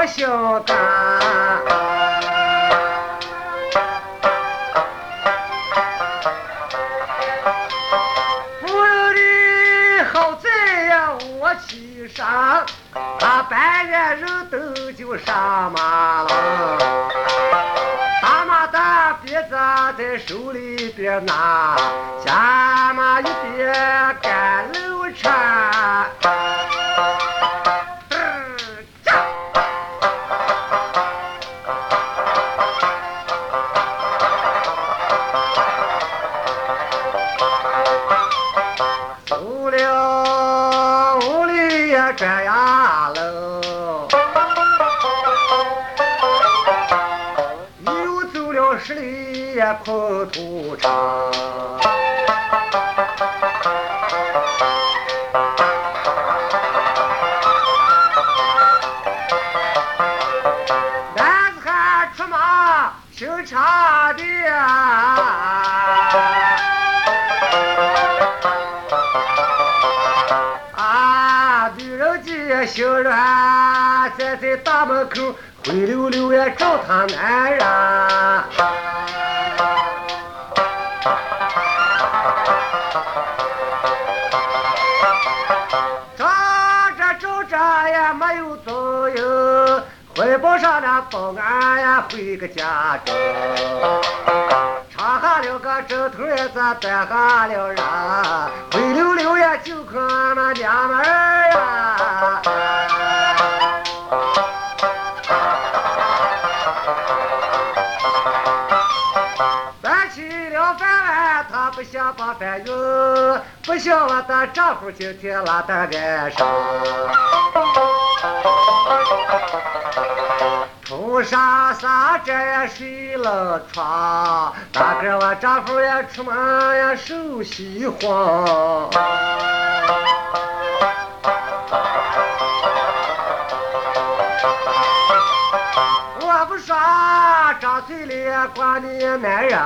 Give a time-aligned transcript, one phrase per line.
[0.00, 0.72] 我晓得，
[8.60, 10.48] 夫人的好在
[10.84, 12.64] 呀，我骑上，
[13.18, 16.78] 他半夜人都就上马了。
[18.22, 18.78] 大马的
[19.24, 19.56] 鞭子
[19.98, 21.76] 在手里边拿，
[22.24, 23.24] 下马一
[23.56, 23.74] 边
[49.78, 50.90] 里呀，空途长。
[61.14, 63.60] 男子汉出马心肠
[64.16, 64.22] 的
[70.76, 75.34] 啊，女人家心软，站在大门口
[75.64, 78.87] 灰溜溜呀找她男人。
[86.16, 86.24] 找
[86.96, 87.56] 着找着
[87.88, 89.84] 呀没有踪影，
[90.16, 93.14] 汇报上了保安呀回个家中。
[94.90, 97.76] 唱下了个枕头也，咱端下了人，
[98.72, 100.00] 灰溜溜呀就看
[100.34, 101.04] 那娘们儿
[101.50, 102.42] 呀。
[110.76, 116.46] 饭碗，他不想把饭用，不想我的丈夫今天拉的岸上。
[120.84, 128.90] 冲上山这呀睡了床，大个我丈夫呀出门呀手心慌。
[136.20, 136.74] 我不说，
[137.78, 138.24] 张嘴里
[138.56, 139.56] 管你男人。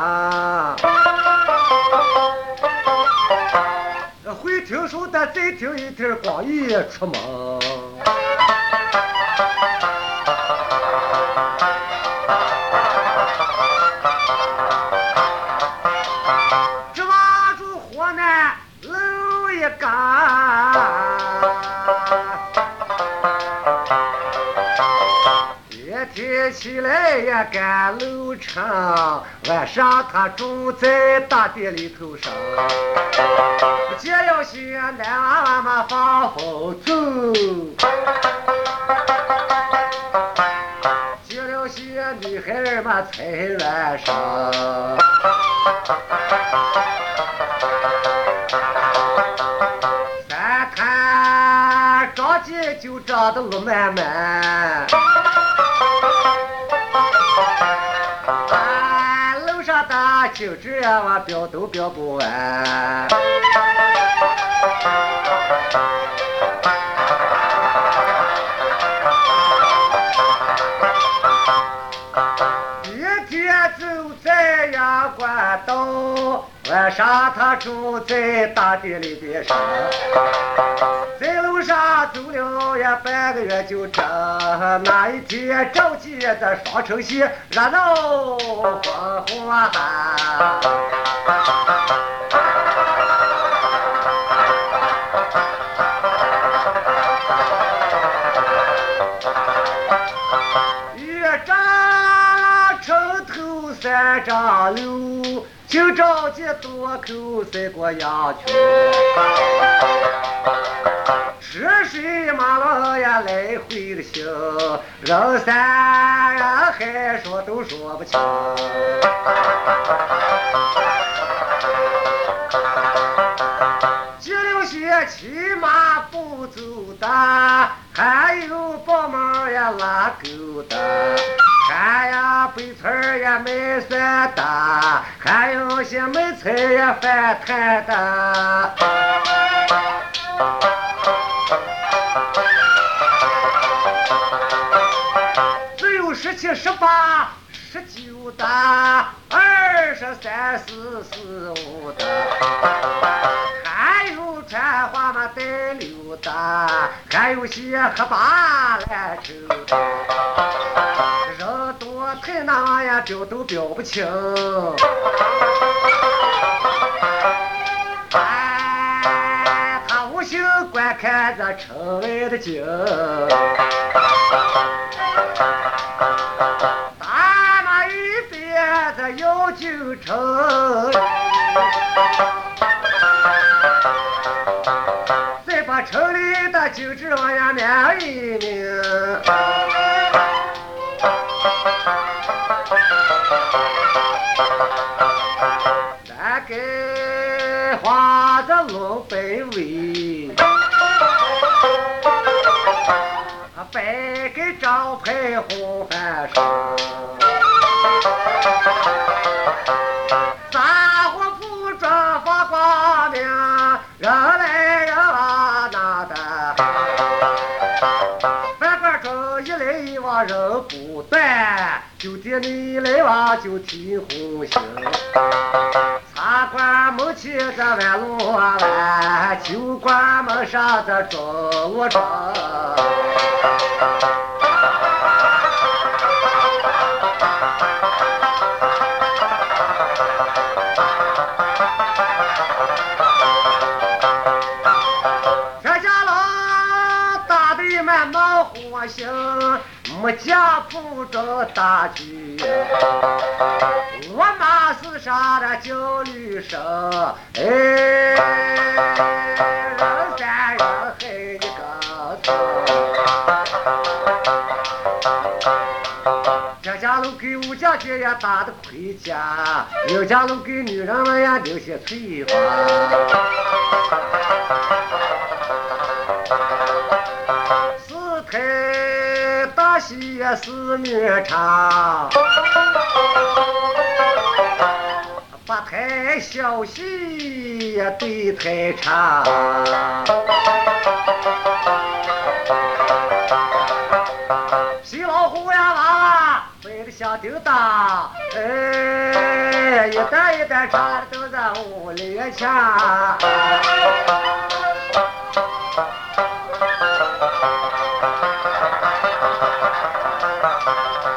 [4.34, 7.14] 会听书的再听一听，光一出门。
[26.50, 32.32] 起来呀赶路程，晚上他住在大殿里头上。
[33.98, 36.92] 见了些男娃娃们放风走，
[41.28, 44.52] 见了些女孩儿们才软上。
[50.28, 54.86] 三滩长街就长得路漫漫，
[58.50, 59.94] 啊，楼上的
[60.34, 63.08] 就这，我表都表不完。
[75.16, 79.56] 关道，晚上他住在大殿里边上，
[81.20, 84.02] 在路上走了呀半个月就这，
[84.84, 87.18] 那一天着急的双城西
[87.50, 87.94] 热闹
[88.36, 90.60] 欢呼啊！
[103.82, 108.54] 三张楼，就着急多口赛过羊群。
[111.40, 114.24] 车水马龙呀，来回的行，
[115.00, 118.20] 人山人海，说都说不清。
[124.20, 126.60] 见了些骑马不走
[127.00, 127.08] 的，
[127.92, 130.76] 还有帮忙呀拉狗的，
[131.74, 134.42] 还呀背村儿呀卖蒜的，
[135.18, 138.74] 还有些卖菜呀饭摊的。
[145.78, 148.44] 只有十七、十八、十九的，
[149.30, 152.04] 二十三、四、四五的，
[154.48, 156.30] 穿花嘛带溜的，
[157.10, 159.32] 还有些喝罢来抽，
[161.38, 164.04] 人多太难呀，表都表不清。
[168.12, 172.62] 哎，他无心观看这城外的景。
[176.98, 177.90] 大马一
[178.30, 180.92] 边这要进城。
[185.90, 187.68] 城里的酒指往呀面
[188.00, 188.82] 一拧，
[196.08, 200.30] 那给花子龙背尾，
[203.70, 206.44] 白给招牌红汗衫，
[210.50, 210.60] 杂
[211.12, 213.22] 货铺装发光明，
[213.98, 214.51] 人来
[220.20, 224.62] 人不断，酒店里来往就提红星。
[226.14, 231.20] 茶馆门前这弯路弯，酒馆门上这钟
[231.72, 232.02] 锣声。
[245.62, 246.12] 全家老
[247.26, 249.08] 打的满忙活心。
[250.02, 252.36] 们家不着大局，
[254.10, 256.60] 我妈是啥的叫女生，
[257.36, 258.18] 哎，人
[260.18, 260.66] 山人
[260.98, 261.46] 海一个
[262.20, 262.36] 村。
[266.60, 272.34] 这家楼给五家姐也打的盔甲，刘家楼给女人们也留些翠花。
[279.78, 279.78] 四台。
[279.78, 282.10] 大戏也是女唱，
[285.46, 289.24] 八台小戏也对台唱。
[294.84, 302.20] 西老虎呀娃娃背的小叮当，哎，一段一段唱的都在屋里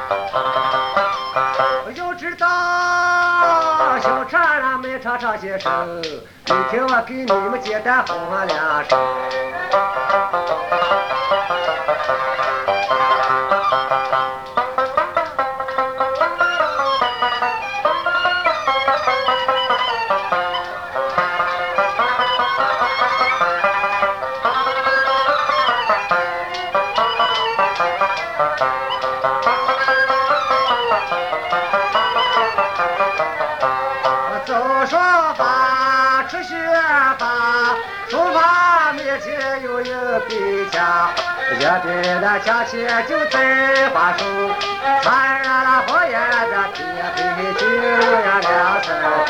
[0.10, 1.92] 我。
[1.96, 2.48] 要知道
[4.00, 6.02] 小唱那没唱唱些声，
[6.46, 8.98] 今天我给你们简单哼两声。
[41.86, 44.26] 一边的枪气就在花手，
[45.04, 46.84] 擦热了火焰的铁
[47.16, 47.62] 杯酒
[48.26, 48.52] 呀两
[48.82, 48.86] 三
[49.28, 49.30] 盅。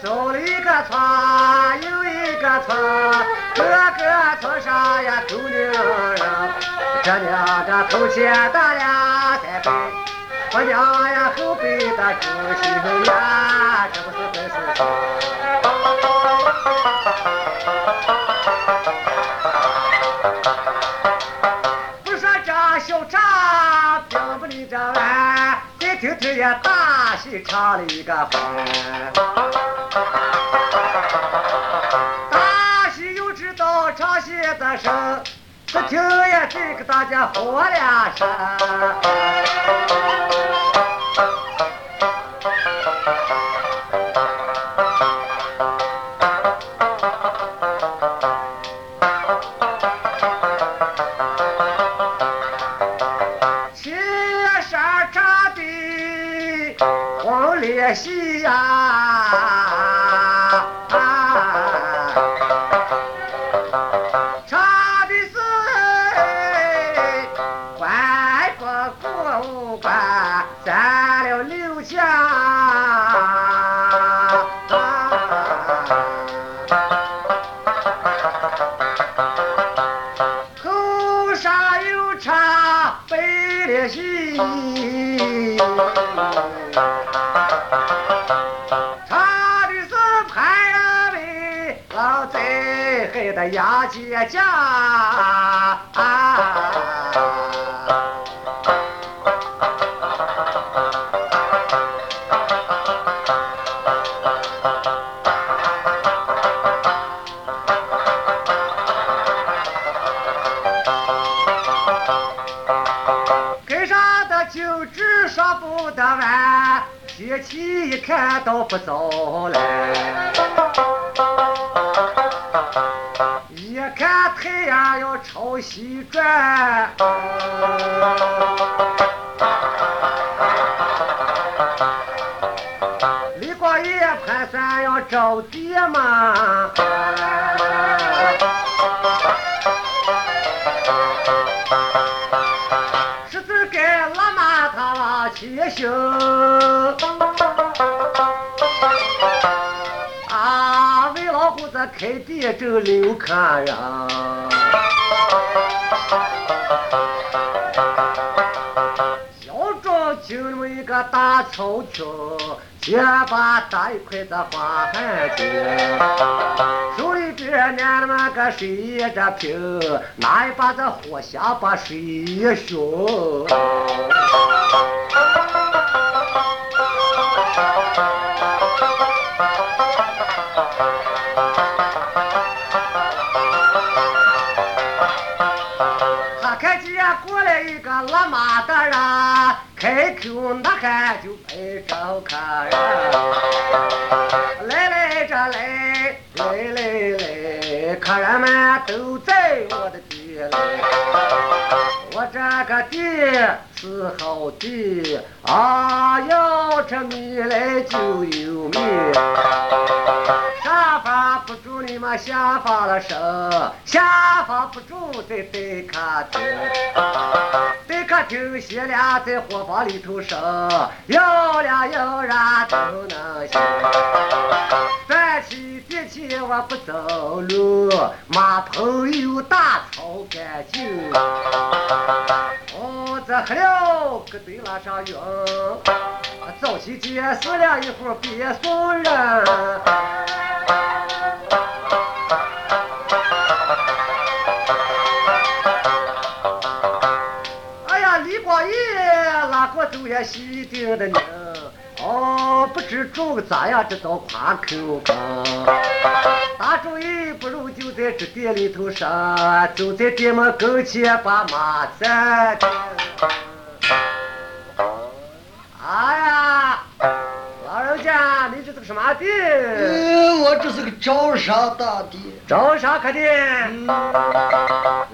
[0.00, 0.96] 走了一个村
[1.82, 2.70] 又一个村，
[3.56, 4.00] 各个
[4.40, 6.20] 村上呀都领人，
[7.02, 8.86] 这娘的头前打两
[9.40, 9.70] 三杯，
[10.52, 12.28] 我娘呀后背的周
[12.62, 12.64] 新
[13.06, 15.35] 呀，这不是真是。
[22.04, 28.64] 不说这小茶并不离这碗，再听听呀大戏唱了一个番。
[32.30, 35.22] 大戏又知道唱戏的声，
[35.72, 38.28] 不听呀这个大家活两声。
[69.02, 69.92] 过五关
[70.64, 72.06] 斩了六将，
[83.66, 84.36] 的是
[90.28, 93.88] 潘仁美老贼害的杨
[94.26, 95.80] 家啊。
[115.96, 119.08] 得完，天气一看都不早
[119.48, 119.58] 了。
[123.48, 126.90] 一看太阳要朝西转，
[133.40, 136.70] 李光义盘算要招爹嘛。
[145.38, 147.92] 十字街拉马他往前行，
[150.30, 153.76] 啊，为老虎子开店正留客人。
[159.38, 159.52] 小
[159.82, 162.06] 庄进那么一个大草厅，
[162.80, 165.44] 先把大一块子花汉巾，
[167.36, 173.46] 这年那个水这瓶，拿一把子火香把水一熏。
[186.42, 188.94] 他看见过来一个拉马的人，
[189.76, 192.34] 开口呐喊就拍着客
[192.70, 192.72] 人，
[194.68, 195.95] 来来这来，
[196.36, 196.82] 来来
[197.16, 200.50] 来，客人们都在我的地里，
[202.12, 202.38] 我这
[202.68, 202.98] 个地
[203.76, 208.78] 是好地啊，要吃米来就有米。
[210.96, 216.40] 上方不住你们下方了生，下方不住在待客厅，
[217.86, 220.40] 待客厅闲俩在伙房里头生，
[221.08, 222.76] 要俩要俩都
[223.08, 223.60] 能行。
[225.06, 227.92] 转起电器我不走路，
[228.28, 231.12] 马棚有大草干净，
[233.26, 235.16] 子黑了搁堆拉上云，
[236.60, 239.12] 早起见死了一会儿别送人。
[247.88, 248.72] 哎呀，李光义
[249.50, 251.20] 拉过走也西定的呢。
[252.00, 255.16] 哦，不知种个咋样，这道夸口刚。
[256.58, 259.36] 大主意不如就在这店里头上，
[259.74, 262.56] 就在店门跟前把马站
[268.86, 269.26] 什么的？
[269.26, 272.22] 嗯，我这是个招商大店。
[272.46, 273.20] 招商客的。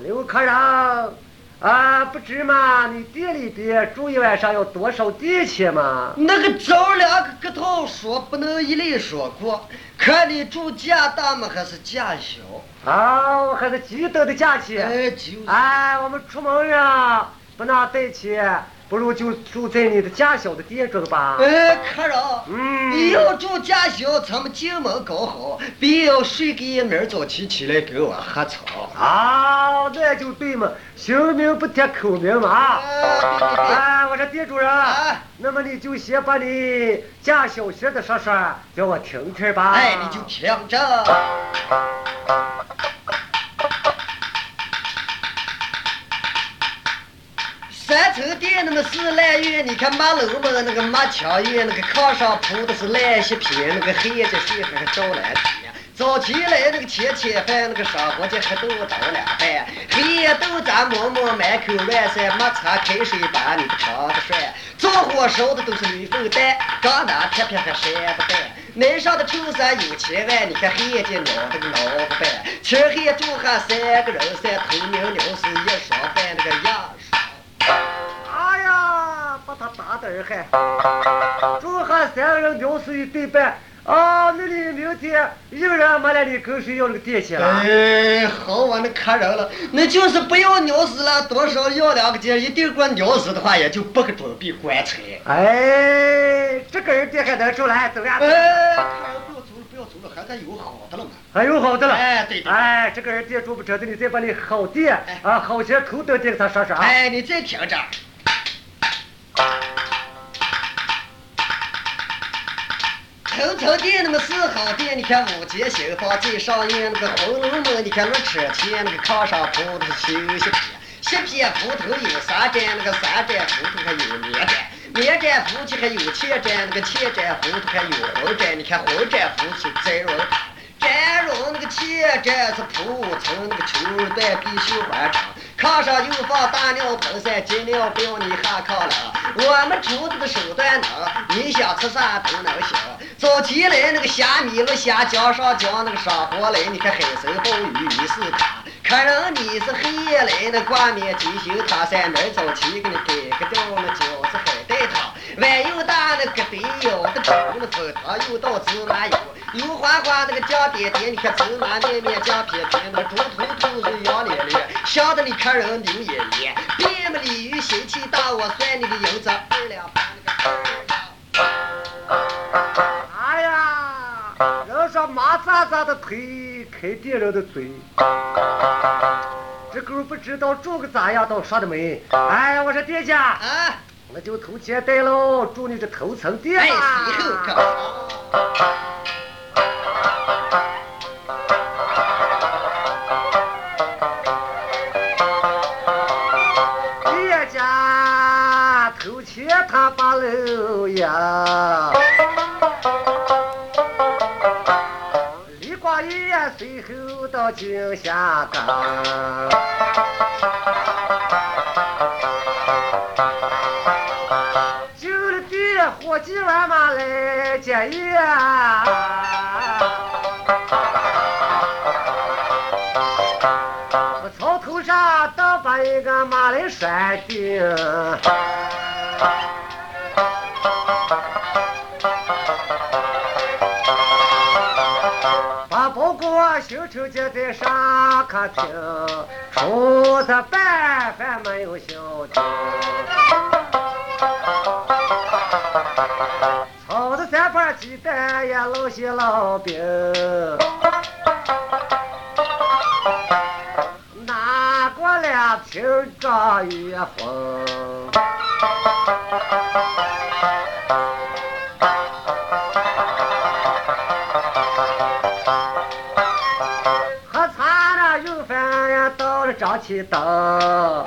[0.03, 1.15] 刘科长，
[1.59, 6.13] 啊，不知嘛，你店里边住一晚上要多少地钱嘛？
[6.19, 12.43] 那个找两个个头说不能一类说过，看你住价大嘛还是价小。
[12.85, 14.87] 啊，我还是记得的价钱。
[14.87, 21.39] 哎，就哎，我们出门呀，不拿带钱，不如就住在你的家小的店中吧。
[21.41, 22.15] 哎，客人，
[22.47, 28.59] 嗯你要住家小，咱们进门搞好，别要睡个明儿早起起来给我喝茶。
[28.95, 32.51] 啊，那就对嘛，姓名不贴口名嘛。
[32.51, 33.75] 啊哎，对对对。
[33.75, 38.31] 哎，我说店主人，啊那么你就先把你家小学的说说，
[38.77, 39.73] 叫我听听吧。
[39.73, 40.79] 哎，你就听着。
[47.93, 55.71] 三层店那么是烂院，你看马楼嘛那个马墙院，那个炕上铺的是烂席皮，那个黑夜的睡还是照蓝天。
[55.95, 64.55] 早起来那个前前饭，那个上火的黑豆倒两半，黑夜豆咱馍馍满口乱散，没擦开水把你的肠子涮。
[64.79, 68.39] 灶火烧的都是驴粪蛋，刚拿铁片还扇不蛋。
[68.73, 71.77] 南上的臭山有千万，你看黑夜见鸟这个脑
[72.09, 76.92] 不板，吃黑住下三个人，三头明鸟是一双半那个样。
[79.63, 81.61] 他打得儿嗨！
[81.61, 83.57] 住下三个人尿是一对半。
[83.85, 87.61] 啊，那你明天一个人没了，你跟谁要那个电钱了？
[87.65, 94.99] 哎，好我那客人了，那就是不要鸟屎了，多少要两个钱，一定给我鸟屎的话，也就不个准备棺材。
[95.27, 98.19] 哎，这个人店还能出来，走呀！
[98.21, 101.11] 哎，客人不要走了，不要走了，还得有好的了嘛？
[101.33, 101.95] 还有好的了。
[101.95, 106.83] 哎对哎，这个人店住不着的，你再把你好店哎啊好些头等店给他说说啊。
[106.83, 107.77] 哎，你再听着。
[113.25, 120.63] 头头店那么四号店，你看五间新房最上映那个《红楼梦》，你看那车前那个炕上铺的是休息片，
[121.01, 124.49] 席片铺头有三盏，那个三盏铺头还有棉毡，
[124.95, 130.15] 棉毡铺起还有前毡，那个前毡铺头还有后毡，你看后毡铺起再绒
[130.81, 133.79] 毡绒那个前毡是铺成那个秋
[134.15, 135.23] 缎必须换成，
[135.59, 139.22] 炕上又放大尿盆伞，尽量不要你下炕了。
[139.35, 140.91] 我们厨子的手段能，
[141.37, 142.77] 你想吃啥都能行。
[143.17, 159.17] 早起来那个虾米了虾，姜上姜那个上锅来，你看海参鲍鱼你是他，看人你是黑夜来那挂面鸡胸塔山南早起给你改个掉那饺子海带汤，碗又大那个得舀的粥那粉汤又到芝麻油，
[159.55, 170.51] 油花花那个酱点点，你看芝麻面面酱片片，那猪头头是羊脸脸，香的你看人明眼眼，别么鲤鱼心气大，我算你个银子二两半那个
[173.19, 174.35] 哎呀，
[174.69, 177.73] 人说麻扎扎的腿，开店人的嘴。
[179.73, 182.03] 这狗不知道住个咋样，倒说的没。
[182.11, 183.75] 哎呀，我说店家，啊！
[184.13, 186.69] 那就投钱带喽，住你这头层店哎，
[200.17, 201.91] 楼呀，
[205.61, 208.63] 李光义随后到井下岗。
[214.97, 218.85] 进了店，伙计晚马来接呀。
[224.25, 227.61] 我草头上倒把一个马来拴定，
[235.69, 238.65] 把包裹新抽接在上客厅，
[239.53, 242.43] 厨子拌饭没有消停。
[246.89, 249.75] 炒的三盘鸡蛋也老些老饼，
[254.27, 255.83] 拿过两瓶
[256.21, 257.65] 张月红。
[268.23, 271.05] 茶了有饭呀，到了张起灯。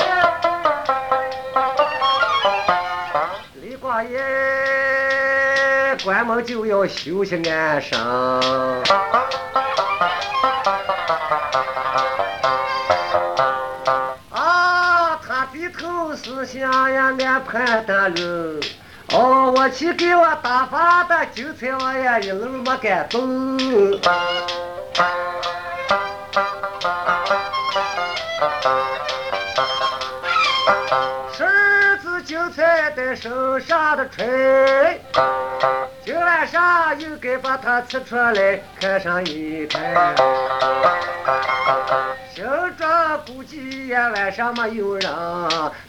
[3.62, 4.19] 李光爷
[6.04, 7.97] 关门就要休息安生。
[14.32, 18.60] 啊，他低头思想呀，俺盼的路。
[19.13, 23.19] 哦，我去给我打发的韭菜，我呀一路没敢走。
[31.34, 35.01] 十字韭菜在手上的锤，
[36.03, 40.15] 今晚上又该把它吃出来，看上一看。
[42.34, 42.45] 醒
[42.77, 45.12] 着估计呀晚上没有人，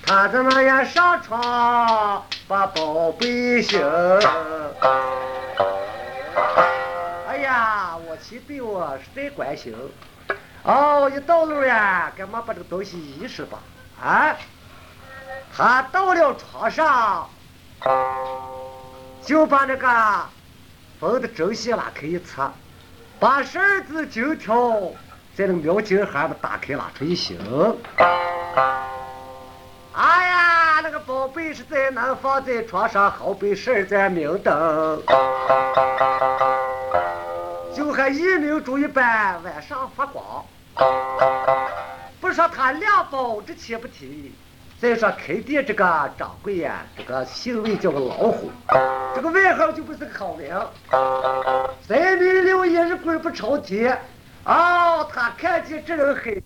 [0.07, 3.81] 他怎么也上床把宝贝醒？
[7.29, 9.75] 哎呀，我去对我实在关心。
[10.67, 13.61] 哦，一到路呀，干嘛把这个东西移是吧？
[14.03, 14.37] 啊，
[15.57, 17.31] 他到了床上，
[19.23, 19.89] 就把那个
[20.99, 22.51] 缝的针线拉开一扯，
[23.21, 24.73] 把绳子金条
[25.37, 27.39] 在那个苗金盒子打开拉出一行。
[29.95, 35.01] 哎呀，那个宝贝是在能放在床上，好比十二盏明灯，
[37.73, 40.45] 就和一明珠一般晚上发光。
[42.21, 44.35] 不说他两包这钱不提，
[44.79, 45.85] 再说开店这个
[46.19, 48.51] 掌柜呀，这个姓魏叫个老虎，
[49.15, 50.49] 这个外号就不是个好名。
[51.87, 53.99] 三米六也是鬼不朝天，
[54.45, 56.43] 哦，他看见这人很。